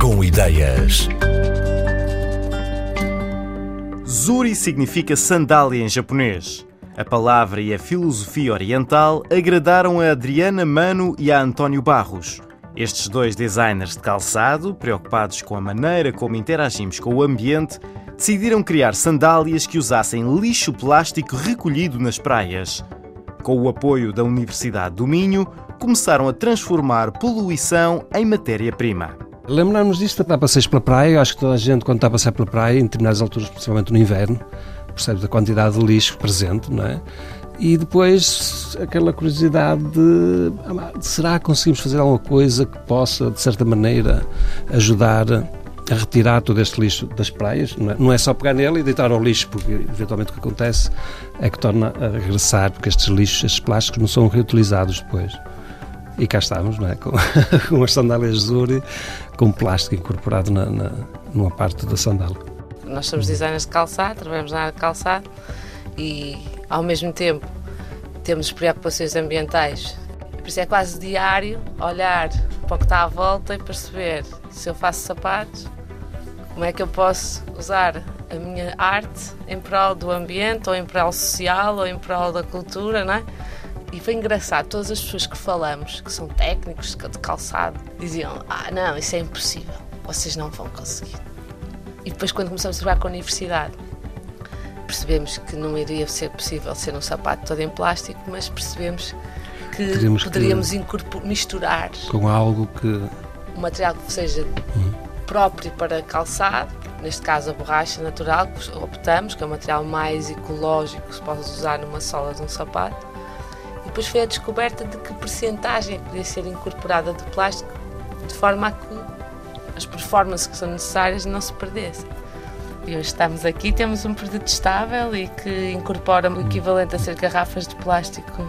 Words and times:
Com 0.00 0.24
ideias. 0.24 1.08
Zuri 4.04 4.52
significa 4.56 5.14
sandália 5.14 5.84
em 5.84 5.88
japonês. 5.88 6.66
A 6.96 7.04
palavra 7.04 7.60
e 7.60 7.72
a 7.72 7.78
filosofia 7.78 8.52
oriental 8.52 9.22
agradaram 9.30 10.00
a 10.00 10.10
Adriana 10.10 10.66
Mano 10.66 11.14
e 11.16 11.30
a 11.30 11.40
António 11.40 11.80
Barros. 11.80 12.40
Estes 12.74 13.06
dois 13.06 13.36
designers 13.36 13.92
de 13.92 14.00
calçado, 14.00 14.74
preocupados 14.74 15.40
com 15.40 15.54
a 15.54 15.60
maneira 15.60 16.12
como 16.12 16.34
interagimos 16.34 16.98
com 16.98 17.14
o 17.14 17.22
ambiente, 17.22 17.78
decidiram 18.16 18.64
criar 18.64 18.96
sandálias 18.96 19.68
que 19.68 19.78
usassem 19.78 20.36
lixo 20.36 20.72
plástico 20.72 21.36
recolhido 21.36 21.96
nas 21.96 22.18
praias. 22.18 22.84
Com 23.44 23.56
o 23.56 23.68
apoio 23.68 24.12
da 24.12 24.24
Universidade 24.24 24.96
do 24.96 25.06
Minho, 25.06 25.46
começaram 25.78 26.26
a 26.26 26.32
transformar 26.32 27.12
poluição 27.12 28.04
em 28.12 28.24
matéria-prima. 28.24 29.29
Lembrarmos 29.50 29.98
disto, 29.98 30.22
dar 30.22 30.38
passeios 30.38 30.68
pela 30.68 30.80
praia, 30.80 31.20
acho 31.20 31.34
que 31.34 31.40
toda 31.40 31.54
a 31.54 31.56
gente, 31.56 31.84
quando 31.84 31.96
está 31.96 32.06
a 32.06 32.10
passear 32.10 32.30
pela 32.30 32.46
praia, 32.46 32.78
em 32.78 32.84
determinadas 32.84 33.20
alturas, 33.20 33.48
principalmente 33.48 33.92
no 33.92 33.98
inverno, 33.98 34.38
percebe 34.94 35.24
a 35.24 35.26
quantidade 35.26 35.76
de 35.76 35.84
lixo 35.84 36.16
presente, 36.18 36.72
não 36.72 36.86
é? 36.86 37.00
E 37.58 37.76
depois 37.76 38.76
aquela 38.80 39.12
curiosidade 39.12 39.82
de, 39.82 40.52
ah, 40.66 40.92
será 41.00 41.36
que 41.40 41.46
conseguimos 41.46 41.80
fazer 41.80 41.98
alguma 41.98 42.20
coisa 42.20 42.64
que 42.64 42.78
possa, 42.78 43.28
de 43.28 43.40
certa 43.40 43.64
maneira, 43.64 44.24
ajudar 44.72 45.26
a 45.32 45.94
retirar 45.96 46.42
todo 46.42 46.60
este 46.60 46.80
lixo 46.80 47.06
das 47.16 47.28
praias. 47.28 47.76
Não 47.76 47.90
é, 47.90 47.96
não 47.98 48.12
é 48.12 48.18
só 48.18 48.32
pegar 48.32 48.54
nele 48.54 48.78
e 48.78 48.82
deitar 48.84 49.10
ao 49.10 49.20
lixo, 49.20 49.48
porque 49.48 49.72
eventualmente 49.72 50.30
o 50.30 50.34
que 50.34 50.38
acontece 50.38 50.90
é 51.40 51.50
que 51.50 51.58
torna 51.58 51.92
a 52.00 52.08
regressar, 52.08 52.70
porque 52.70 52.88
estes 52.88 53.08
lixos, 53.08 53.42
estes 53.42 53.58
plásticos, 53.58 54.00
não 54.00 54.06
são 54.06 54.28
reutilizados 54.28 55.00
depois. 55.00 55.36
E 56.18 56.26
cá 56.26 56.38
estamos, 56.38 56.78
não 56.78 56.88
é? 56.88 56.94
Com, 56.94 57.12
com 57.68 57.82
as 57.82 57.92
sandálias 57.92 58.36
Zuri, 58.36 58.82
com 59.36 59.50
plástico 59.50 59.94
incorporado 59.94 60.50
na, 60.50 60.66
na, 60.66 60.92
numa 61.32 61.50
parte 61.50 61.86
da 61.86 61.96
sandália. 61.96 62.36
Nós 62.84 63.06
somos 63.06 63.26
designers 63.26 63.64
de 63.64 63.68
calçado, 63.68 64.20
trabalhamos 64.20 64.52
na 64.52 64.60
área 64.60 64.72
de 64.72 64.78
calçado 64.78 65.30
e, 65.96 66.36
ao 66.68 66.82
mesmo 66.82 67.12
tempo, 67.12 67.46
temos 68.24 68.52
preocupações 68.52 69.14
ambientais. 69.16 69.96
Por 70.38 70.48
isso 70.48 70.60
é 70.60 70.66
quase 70.66 70.98
diário 70.98 71.60
olhar 71.80 72.28
para 72.66 72.74
o 72.74 72.78
que 72.78 72.84
está 72.84 73.02
à 73.02 73.06
volta 73.06 73.54
e 73.54 73.58
perceber 73.58 74.24
se 74.50 74.68
eu 74.68 74.74
faço 74.74 75.00
sapatos, 75.00 75.66
como 76.54 76.64
é 76.64 76.72
que 76.72 76.82
eu 76.82 76.88
posso 76.88 77.42
usar 77.56 78.02
a 78.30 78.34
minha 78.34 78.74
arte 78.76 79.32
em 79.48 79.58
prol 79.58 79.94
do 79.94 80.10
ambiente, 80.10 80.68
ou 80.68 80.74
em 80.74 80.84
prol 80.84 81.12
social, 81.12 81.76
ou 81.76 81.86
em 81.86 81.98
prol 81.98 82.32
da 82.32 82.42
cultura, 82.42 83.04
não 83.04 83.14
é? 83.14 83.24
E 83.92 83.98
foi 83.98 84.14
engraçado, 84.14 84.66
todas 84.66 84.90
as 84.90 85.00
pessoas 85.00 85.26
que 85.26 85.36
falamos, 85.36 86.00
que 86.00 86.12
são 86.12 86.28
técnicos 86.28 86.94
de 86.94 87.18
calçado, 87.18 87.78
diziam: 87.98 88.44
Ah, 88.48 88.70
não, 88.70 88.96
isso 88.96 89.16
é 89.16 89.18
impossível, 89.18 89.74
vocês 90.04 90.36
não 90.36 90.48
vão 90.50 90.68
conseguir. 90.68 91.18
E 92.04 92.10
depois, 92.10 92.30
quando 92.30 92.48
começamos 92.48 92.76
a 92.76 92.80
trabalhar 92.80 93.00
com 93.00 93.08
a 93.08 93.10
universidade, 93.10 93.74
percebemos 94.86 95.38
que 95.38 95.56
não 95.56 95.76
iria 95.76 96.06
ser 96.06 96.30
possível 96.30 96.74
ser 96.74 96.94
um 96.94 97.00
sapato 97.00 97.46
todo 97.46 97.60
em 97.60 97.68
plástico, 97.68 98.20
mas 98.28 98.48
percebemos 98.48 99.14
que 99.76 99.86
Teríamos 99.86 100.24
poderíamos 100.24 100.70
que 100.70 101.26
misturar 101.26 101.90
com 102.10 102.28
algo 102.28 102.66
que. 102.80 102.86
Um 103.56 103.60
material 103.60 103.94
que 103.94 104.12
seja 104.12 104.42
uhum. 104.42 104.92
próprio 105.26 105.72
para 105.72 106.00
calçado, 106.02 106.72
neste 107.02 107.22
caso 107.22 107.50
a 107.50 107.52
borracha 107.52 108.00
natural, 108.00 108.46
que 108.46 108.70
optamos, 108.78 109.34
que 109.34 109.42
é 109.42 109.46
o 109.46 109.50
material 109.50 109.84
mais 109.84 110.30
ecológico 110.30 111.02
que 111.08 111.14
se 111.16 111.22
pode 111.22 111.40
usar 111.40 111.80
numa 111.80 112.00
sola 112.00 112.32
de 112.32 112.40
um 112.40 112.48
sapato 112.48 113.09
depois 113.90 114.06
foi 114.06 114.22
a 114.22 114.26
descoberta 114.26 114.84
de 114.84 114.96
que 114.98 115.12
percentagem 115.14 115.98
podia 116.00 116.24
ser 116.24 116.46
incorporada 116.46 117.12
de 117.12 117.24
plástico 117.24 117.70
de 118.26 118.34
forma 118.34 118.68
a 118.68 118.72
que 118.72 119.00
as 119.76 119.84
performances 119.84 120.46
que 120.46 120.56
são 120.56 120.70
necessárias 120.70 121.24
não 121.24 121.40
se 121.40 121.52
perdessem. 121.54 122.08
E 122.86 122.92
hoje 122.92 123.08
estamos 123.08 123.44
aqui, 123.44 123.72
temos 123.72 124.04
um 124.04 124.14
produto 124.14 124.46
estável 124.46 125.14
e 125.14 125.26
que 125.26 125.72
incorpora 125.72 126.30
o 126.30 126.40
equivalente 126.40 126.94
a 126.94 126.98
ser 126.98 127.16
garrafas 127.16 127.66
de 127.66 127.74
plástico, 127.76 128.42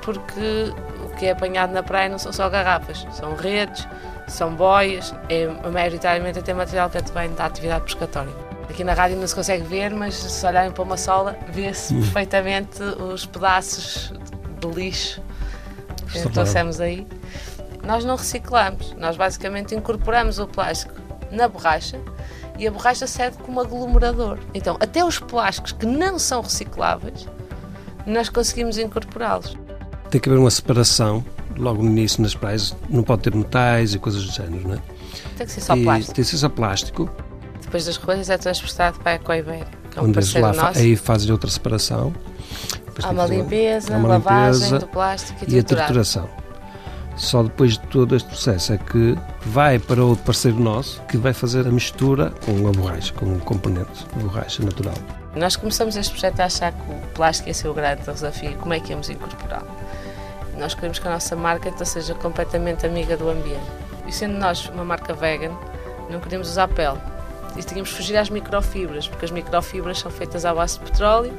porque 0.00 0.72
o 1.04 1.08
que 1.16 1.26
é 1.26 1.32
apanhado 1.32 1.72
na 1.72 1.82
praia 1.82 2.08
não 2.08 2.18
são 2.18 2.32
só 2.32 2.48
garrafas, 2.48 3.04
são 3.12 3.34
redes, 3.34 3.86
são 4.28 4.54
boias, 4.54 5.12
é 5.28 5.48
maioritariamente 5.70 6.38
até 6.38 6.54
material 6.54 6.88
que 6.88 6.98
vem 7.12 7.34
da 7.34 7.46
atividade 7.46 7.84
pescatória. 7.84 8.32
Aqui 8.70 8.84
na 8.84 8.94
rádio 8.94 9.16
não 9.16 9.26
se 9.26 9.34
consegue 9.34 9.64
ver, 9.64 9.90
mas 9.90 10.14
se 10.14 10.46
olharem 10.46 10.70
para 10.70 10.82
uma 10.82 10.96
sola, 10.96 11.36
vê-se 11.48 11.94
hum. 11.94 12.00
perfeitamente 12.00 12.82
os 12.82 13.26
pedaços 13.26 14.12
lixo 14.70 15.22
que 16.22 16.28
trouxemos 16.30 16.80
aí, 16.80 17.06
nós 17.82 18.04
não 18.04 18.16
reciclamos. 18.16 18.94
Nós 18.98 19.16
basicamente 19.16 19.74
incorporamos 19.74 20.38
o 20.38 20.46
plástico 20.46 20.94
na 21.30 21.48
borracha 21.48 22.00
e 22.58 22.66
a 22.66 22.70
borracha 22.70 23.06
serve 23.06 23.38
como 23.38 23.60
aglomerador. 23.60 24.38
Então, 24.54 24.76
até 24.80 25.04
os 25.04 25.18
plásticos 25.18 25.72
que 25.72 25.86
não 25.86 26.18
são 26.18 26.40
recicláveis, 26.40 27.26
nós 28.06 28.28
conseguimos 28.28 28.78
incorporá-los. 28.78 29.56
Tem 30.10 30.20
que 30.20 30.28
haver 30.28 30.38
uma 30.38 30.50
separação 30.50 31.24
logo 31.56 31.82
no 31.82 31.90
início 31.90 32.22
nas 32.22 32.34
praias, 32.34 32.74
não 32.88 33.02
pode 33.02 33.22
ter 33.22 33.34
metais 33.34 33.94
e 33.94 33.98
coisas 33.98 34.24
do 34.24 34.32
género, 34.32 34.68
não 34.68 34.74
é? 34.74 34.78
Tem 35.36 35.46
que 35.46 35.52
ser 35.52 35.60
só 35.60 35.76
e 35.76 35.82
plástico. 35.82 36.14
Tem 36.14 36.24
que 36.24 36.30
ser 36.30 36.36
só 36.36 36.48
plástico. 36.48 37.10
Depois 37.60 37.86
das 37.86 37.98
coisas 37.98 38.30
é 38.30 38.38
transportado 38.38 39.00
para 39.00 39.14
a 39.14 39.18
Coibeira, 39.18 39.66
que 39.90 39.98
é 39.98 40.02
um 40.02 40.06
Onde 40.06 40.14
parceiro 40.14 40.46
lá, 40.46 40.52
nosso. 40.52 40.78
Aí 40.78 40.96
fazem 40.96 41.32
outra 41.32 41.50
separação 41.50 42.12
Há 43.02 43.10
uma 43.10 43.26
limpeza, 43.26 43.96
uma 43.96 44.08
lavagem 44.08 44.64
limpeza 44.64 44.78
do 44.78 44.86
plástico 44.86 45.44
e, 45.46 45.54
e 45.54 45.58
a 45.58 45.62
trituração. 45.62 46.28
Só 47.16 47.44
depois 47.44 47.74
de 47.74 47.80
todo 47.86 48.16
este 48.16 48.28
processo 48.28 48.72
é 48.72 48.78
que 48.78 49.16
vai 49.46 49.78
para 49.78 50.02
outro 50.02 50.24
parceiro 50.24 50.58
nosso 50.58 51.00
que 51.02 51.16
vai 51.16 51.32
fazer 51.32 51.66
a 51.66 51.70
mistura 51.70 52.32
com 52.44 52.68
a 52.68 52.72
borracha, 52.72 53.12
com 53.14 53.26
um 53.26 53.38
componente 53.38 54.04
de 54.16 54.24
borracha 54.24 54.64
natural. 54.64 54.94
Nós 55.36 55.54
começamos 55.54 55.96
este 55.96 56.10
projeto 56.10 56.40
a 56.40 56.46
achar 56.46 56.72
que 56.72 56.90
o 56.90 57.08
plástico 57.14 57.48
ia 57.48 57.54
ser 57.54 57.68
o 57.68 57.74
grande 57.74 58.02
desafio, 58.02 58.56
como 58.56 58.74
é 58.74 58.80
que 58.80 58.90
íamos 58.90 59.08
incorporá-lo. 59.08 59.66
Nós 60.58 60.74
queremos 60.74 60.98
que 60.98 61.06
a 61.06 61.10
nossa 61.10 61.36
marca 61.36 61.68
então, 61.68 61.84
seja 61.86 62.14
completamente 62.14 62.86
amiga 62.86 63.16
do 63.16 63.28
ambiente. 63.28 63.64
E 64.06 64.12
sendo 64.12 64.36
nós 64.38 64.68
uma 64.68 64.84
marca 64.84 65.12
vegan, 65.14 65.52
não 66.10 66.20
queríamos 66.20 66.48
usar 66.48 66.68
pele. 66.68 66.98
E 67.56 67.62
tínhamos 67.62 67.90
que 67.90 67.96
fugir 67.96 68.16
às 68.16 68.28
microfibras, 68.28 69.08
porque 69.08 69.24
as 69.24 69.30
microfibras 69.30 69.98
são 69.98 70.10
feitas 70.10 70.44
à 70.44 70.52
base 70.52 70.78
de 70.78 70.84
petróleo 70.84 71.32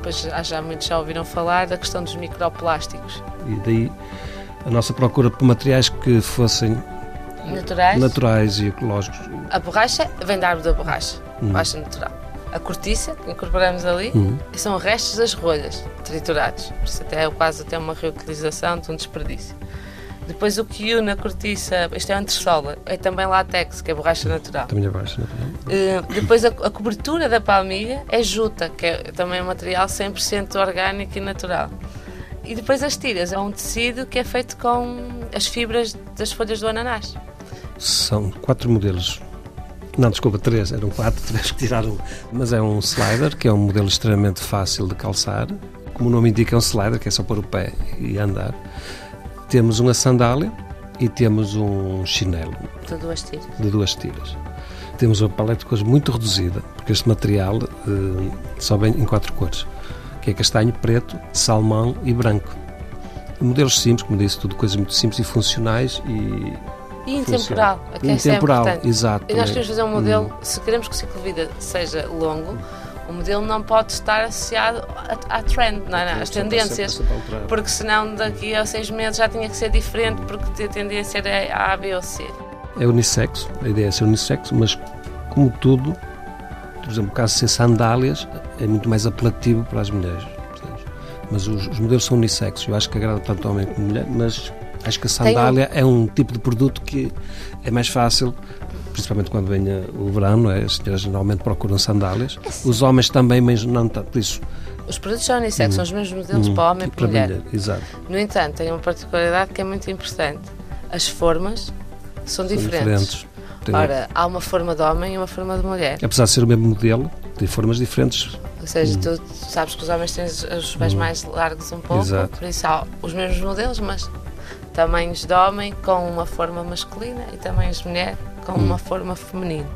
depois 0.00 0.26
já 0.48 0.62
muitos 0.62 0.86
já 0.86 0.98
ouviram 0.98 1.24
falar 1.24 1.66
da 1.66 1.76
questão 1.76 2.02
dos 2.02 2.16
microplásticos. 2.16 3.22
E 3.46 3.54
daí 3.60 3.92
a 4.64 4.70
nossa 4.70 4.92
procura 4.94 5.30
por 5.30 5.44
materiais 5.44 5.88
que 5.90 6.20
fossem 6.20 6.82
naturais, 7.44 8.00
naturais 8.00 8.58
e 8.58 8.68
ecológicos. 8.68 9.20
A 9.50 9.58
borracha 9.58 10.10
vem 10.24 10.38
da 10.38 10.48
árvore 10.48 10.68
da 10.68 10.74
borracha, 10.74 11.18
hum. 11.42 11.48
borracha 11.48 11.78
natural. 11.78 12.12
A 12.52 12.58
cortiça, 12.58 13.14
que 13.14 13.30
incorporamos 13.30 13.84
ali, 13.84 14.10
hum. 14.14 14.36
são 14.54 14.76
restos 14.76 15.18
das 15.18 15.34
rolhas 15.34 15.84
triturados. 16.02 16.64
Por 16.64 16.84
isso 16.84 17.02
até 17.02 17.24
é 17.24 17.30
quase 17.30 17.62
até 17.62 17.78
uma 17.78 17.94
reutilização 17.94 18.78
de 18.78 18.90
um 18.90 18.96
desperdício. 18.96 19.54
Depois 20.30 20.58
o 20.58 20.64
que 20.64 20.94
une 20.94 21.10
a 21.10 21.16
cortiça, 21.16 21.90
isto 21.92 22.12
é 22.12 22.14
antressola, 22.14 22.78
é 22.86 22.96
também 22.96 23.26
látex, 23.26 23.82
que 23.82 23.90
é 23.90 23.94
borracha 23.94 24.28
natural. 24.28 24.68
Também 24.68 24.86
é 24.86 24.88
borracha 24.88 25.20
natural. 25.20 25.48
Uh, 25.66 26.12
depois 26.14 26.44
a, 26.44 26.48
a, 26.48 26.70
cobertura 26.70 27.28
da 27.28 27.40
palmilha 27.40 28.04
é 28.08 28.22
juta, 28.22 28.68
que 28.68 28.86
é 28.86 29.02
também 29.10 29.42
um 29.42 29.46
material 29.46 29.88
100% 29.88 30.54
orgânico 30.54 31.18
e 31.18 31.20
natural. 31.20 31.68
E 32.44 32.54
depois 32.54 32.80
as 32.84 32.96
tiras, 32.96 33.32
é 33.32 33.38
um 33.38 33.50
tecido 33.50 34.06
que 34.06 34.20
é 34.20 34.24
feito 34.24 34.56
com 34.56 35.08
as 35.34 35.48
fibras 35.48 35.98
das 36.16 36.30
folhas 36.30 36.60
do 36.60 36.68
ananás. 36.68 37.16
São 37.76 38.30
quatro 38.30 38.70
modelos 38.70 39.20
não, 39.98 40.08
desculpa, 40.08 40.38
três, 40.38 40.70
eram 40.70 40.90
quatro, 40.90 41.20
três 41.26 41.50
que 41.50 41.58
tiraram. 41.58 41.98
Mas 42.32 42.52
é 42.52 42.62
um 42.62 42.78
slider, 42.78 43.36
que 43.36 43.48
é 43.48 43.52
um 43.52 43.58
modelo 43.58 43.88
extremamente 43.88 44.40
fácil 44.40 44.86
de 44.86 44.94
calçar. 44.94 45.48
Como 45.92 46.08
o 46.08 46.12
nome 46.12 46.30
indica, 46.30 46.54
é 46.54 46.56
um 46.56 46.60
slider, 46.60 47.00
que 47.00 47.08
é 47.08 47.10
só 47.10 47.24
pôr 47.24 47.38
o 47.38 47.42
pé 47.42 47.72
e 47.98 48.16
andar. 48.16 48.54
Temos 49.50 49.80
uma 49.80 49.92
sandália 49.92 50.50
e 51.00 51.08
temos 51.08 51.56
um 51.56 52.06
chinelo. 52.06 52.54
De 52.86 52.94
duas 52.96 53.22
tiras. 53.22 53.46
De 53.58 53.70
duas 53.70 53.94
tiras. 53.94 54.36
Temos 54.96 55.20
uma 55.20 55.28
paleta 55.28 55.60
de 55.60 55.66
cores 55.66 55.82
muito 55.82 56.12
reduzida, 56.12 56.60
porque 56.76 56.92
este 56.92 57.08
material 57.08 57.56
uh, 57.56 58.32
só 58.58 58.76
vem 58.76 58.92
em 58.92 59.04
quatro 59.04 59.32
cores, 59.32 59.66
que 60.22 60.30
é 60.30 60.34
castanho, 60.34 60.72
preto, 60.72 61.18
salmão 61.32 61.96
e 62.04 62.12
branco. 62.12 62.54
Modelos 63.40 63.80
simples, 63.80 64.06
como 64.06 64.18
disse, 64.18 64.38
tudo 64.38 64.54
coisas 64.54 64.76
muito 64.76 64.94
simples 64.94 65.18
e 65.18 65.24
funcionais 65.24 66.00
e 66.06 66.80
e 67.06 67.16
intemporal, 67.16 67.80
é 68.02 68.12
intemporal, 68.12 68.68
é 68.68 68.80
exato. 68.84 69.24
E 69.28 69.34
nós 69.34 69.48
queremos 69.48 69.68
fazer 69.68 69.82
um 69.82 69.88
modelo, 69.88 70.26
hum. 70.26 70.38
se 70.42 70.60
queremos 70.60 70.86
que 70.86 70.94
o 70.94 70.96
ciclo 70.96 71.16
de 71.16 71.32
vida 71.32 71.50
seja 71.58 72.06
longo, 72.06 72.58
o 73.10 73.12
modelo 73.12 73.44
não 73.44 73.62
pode 73.62 73.92
estar 73.92 74.24
associado 74.24 74.86
à 75.28 75.42
trend, 75.42 75.82
não 75.88 75.98
é? 75.98 76.12
às 76.12 76.30
tendências, 76.30 77.02
porque 77.48 77.68
senão 77.68 78.14
daqui 78.14 78.54
a 78.54 78.64
seis 78.64 78.88
meses 78.90 79.18
já 79.18 79.28
tinha 79.28 79.48
que 79.48 79.56
ser 79.56 79.70
diferente, 79.70 80.22
porque 80.22 80.62
a 80.62 80.68
tendência 80.68 81.18
era 81.18 81.72
A, 81.72 81.76
B 81.76 81.94
ou 81.94 82.02
C. 82.02 82.24
É 82.78 82.86
unissexo, 82.86 83.50
a 83.62 83.68
ideia 83.68 83.88
é 83.88 83.90
ser 83.90 84.04
unissexo, 84.04 84.54
mas 84.54 84.78
como 85.30 85.50
tudo, 85.50 85.94
por 86.82 86.90
exemplo, 86.90 87.10
o 87.10 87.14
caso 87.14 87.34
de 87.34 87.40
ser 87.40 87.48
sandálias, 87.48 88.28
é 88.60 88.66
muito 88.66 88.88
mais 88.88 89.06
apelativo 89.06 89.64
para 89.64 89.80
as 89.80 89.90
mulheres. 89.90 90.24
Mas 91.30 91.46
os, 91.46 91.66
os 91.66 91.78
modelos 91.78 92.04
são 92.04 92.16
unissexos, 92.16 92.68
eu 92.68 92.74
acho 92.74 92.88
que 92.88 92.98
agrada 92.98 93.20
tanto 93.20 93.48
homem 93.48 93.66
como 93.66 93.88
mulher, 93.88 94.06
mas 94.08 94.52
Acho 94.84 94.98
que 94.98 95.06
a 95.06 95.10
sandália 95.10 95.70
é 95.72 95.84
um 95.84 96.06
tipo 96.06 96.32
de 96.32 96.38
produto 96.38 96.80
que 96.82 97.12
é 97.64 97.70
mais 97.70 97.88
fácil 97.88 98.34
principalmente 98.92 99.30
quando 99.30 99.46
vem 99.46 99.62
o 99.94 100.10
verão, 100.10 100.50
é? 100.50 100.64
as 100.64 100.76
senhoras 100.76 101.04
normalmente 101.04 101.42
procuram 101.42 101.78
sandálias. 101.78 102.38
Os 102.64 102.82
homens 102.82 103.08
também, 103.08 103.40
mas 103.40 103.64
não 103.64 103.88
tanto. 103.88 104.10
Por 104.10 104.18
isso, 104.18 104.40
os 104.88 104.98
produtos 104.98 105.24
são 105.24 105.38
unissex, 105.38 105.74
hum. 105.74 105.76
são 105.76 105.84
os 105.84 105.92
mesmos 105.92 106.26
modelos 106.26 106.48
hum. 106.48 106.54
para 106.54 106.70
homem 106.70 106.88
e 106.88 106.90
para, 106.90 107.06
mulher. 107.06 107.28
mulher. 107.28 107.42
Exato. 107.52 107.82
No 108.08 108.18
entanto, 108.18 108.56
tem 108.56 108.70
uma 108.70 108.78
particularidade 108.78 109.52
que 109.52 109.60
é 109.60 109.64
muito 109.64 109.90
importante. 109.90 110.40
As 110.90 111.08
formas 111.08 111.72
são, 112.26 112.46
são 112.46 112.46
diferentes. 112.46 113.06
diferentes. 113.06 113.26
Ora, 113.72 114.08
há 114.14 114.26
uma 114.26 114.40
forma 114.40 114.74
de 114.74 114.82
homem 114.82 115.14
e 115.14 115.16
uma 115.18 115.26
forma 115.26 115.56
de 115.56 115.64
mulher. 115.64 115.98
Apesar 116.02 116.24
de 116.24 116.30
ser 116.30 116.42
o 116.42 116.46
mesmo 116.46 116.68
modelo, 116.68 117.10
tem 117.36 117.46
formas 117.46 117.76
diferentes. 117.76 118.36
Ou 118.60 118.66
seja, 118.66 118.98
hum. 118.98 119.00
tu 119.00 119.22
sabes 119.34 119.74
que 119.74 119.82
os 119.82 119.88
homens 119.88 120.12
têm 120.12 120.24
os 120.24 120.76
pés 120.76 120.92
hum. 120.92 120.98
mais 120.98 121.24
largos 121.24 121.70
um 121.72 121.80
pouco, 121.80 122.02
Exato. 122.02 122.38
por 122.38 122.48
isso 122.48 122.66
há 122.66 122.84
os 123.00 123.14
mesmos 123.14 123.40
modelos, 123.40 123.78
mas 123.78 124.10
tamanhos 124.72 125.24
de 125.24 125.34
homem 125.34 125.74
com 125.84 126.08
uma 126.08 126.26
forma 126.26 126.62
masculina 126.62 127.24
e 127.32 127.36
tamanhos 127.36 127.78
de 127.78 127.88
mulher 127.88 128.16
com 128.44 128.52
hum. 128.52 128.64
uma 128.64 128.78
forma 128.78 129.14
feminina. 129.16 129.68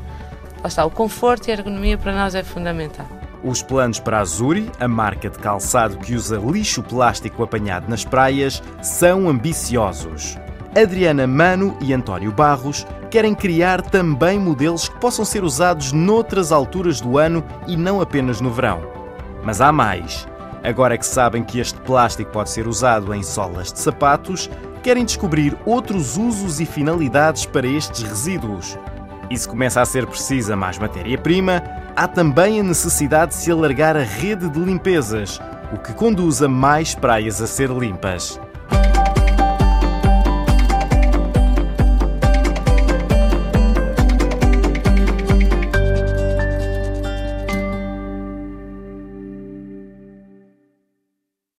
Lá 0.61 0.67
está, 0.67 0.85
o 0.85 0.91
conforto 0.91 1.47
e 1.47 1.51
a 1.51 1.55
ergonomia 1.55 1.97
para 1.97 2.13
nós 2.13 2.33
é 2.35 2.43
fundamental. 2.43 3.05
Os 3.43 3.61
planos 3.61 3.99
para 3.99 4.19
a 4.19 4.25
Zuri, 4.25 4.71
a 4.79 4.87
marca 4.87 5.29
de 5.29 5.37
calçado 5.37 5.97
que 5.97 6.15
usa 6.15 6.37
lixo 6.37 6.81
plástico 6.81 7.43
apanhado 7.43 7.87
nas 7.87 8.03
praias, 8.03 8.63
são 8.81 9.29
ambiciosos. 9.29 10.37
Adriana 10.75 11.27
Mano 11.27 11.77
e 11.79 11.93
António 11.93 12.31
Barros 12.31 12.85
querem 13.11 13.35
criar 13.35 13.81
também 13.81 14.39
modelos 14.39 14.89
que 14.89 14.99
possam 14.99 15.23
ser 15.23 15.43
usados 15.43 15.91
noutras 15.91 16.51
alturas 16.51 16.99
do 16.99 17.17
ano 17.17 17.43
e 17.67 17.77
não 17.77 18.01
apenas 18.01 18.41
no 18.41 18.51
verão. 18.51 18.81
Mas 19.43 19.61
há 19.61 19.71
mais. 19.71 20.27
Agora 20.65 20.97
que 20.97 21.05
sabem 21.05 21.43
que 21.43 21.59
este 21.59 21.79
plástico 21.81 22.31
pode 22.31 22.49
ser 22.49 22.67
usado 22.67 23.13
em 23.13 23.21
solas 23.21 23.71
de 23.71 23.79
sapatos, 23.79 24.49
querem 24.81 25.05
descobrir 25.05 25.55
outros 25.63 26.17
usos 26.17 26.59
e 26.59 26.65
finalidades 26.65 27.45
para 27.45 27.67
estes 27.67 28.01
resíduos. 28.01 28.75
E 29.29 29.37
se 29.37 29.47
começa 29.47 29.79
a 29.79 29.85
ser 29.85 30.07
precisa 30.07 30.55
mais 30.55 30.79
matéria-prima, 30.79 31.63
há 31.95 32.07
também 32.07 32.59
a 32.59 32.63
necessidade 32.63 33.31
de 33.31 33.37
se 33.37 33.51
alargar 33.51 33.95
a 33.95 34.03
rede 34.03 34.49
de 34.49 34.59
limpezas, 34.59 35.39
o 35.71 35.77
que 35.77 35.93
conduz 35.93 36.41
a 36.41 36.47
mais 36.47 36.95
praias 36.95 37.43
a 37.43 37.47
ser 37.47 37.69
limpas. 37.69 38.39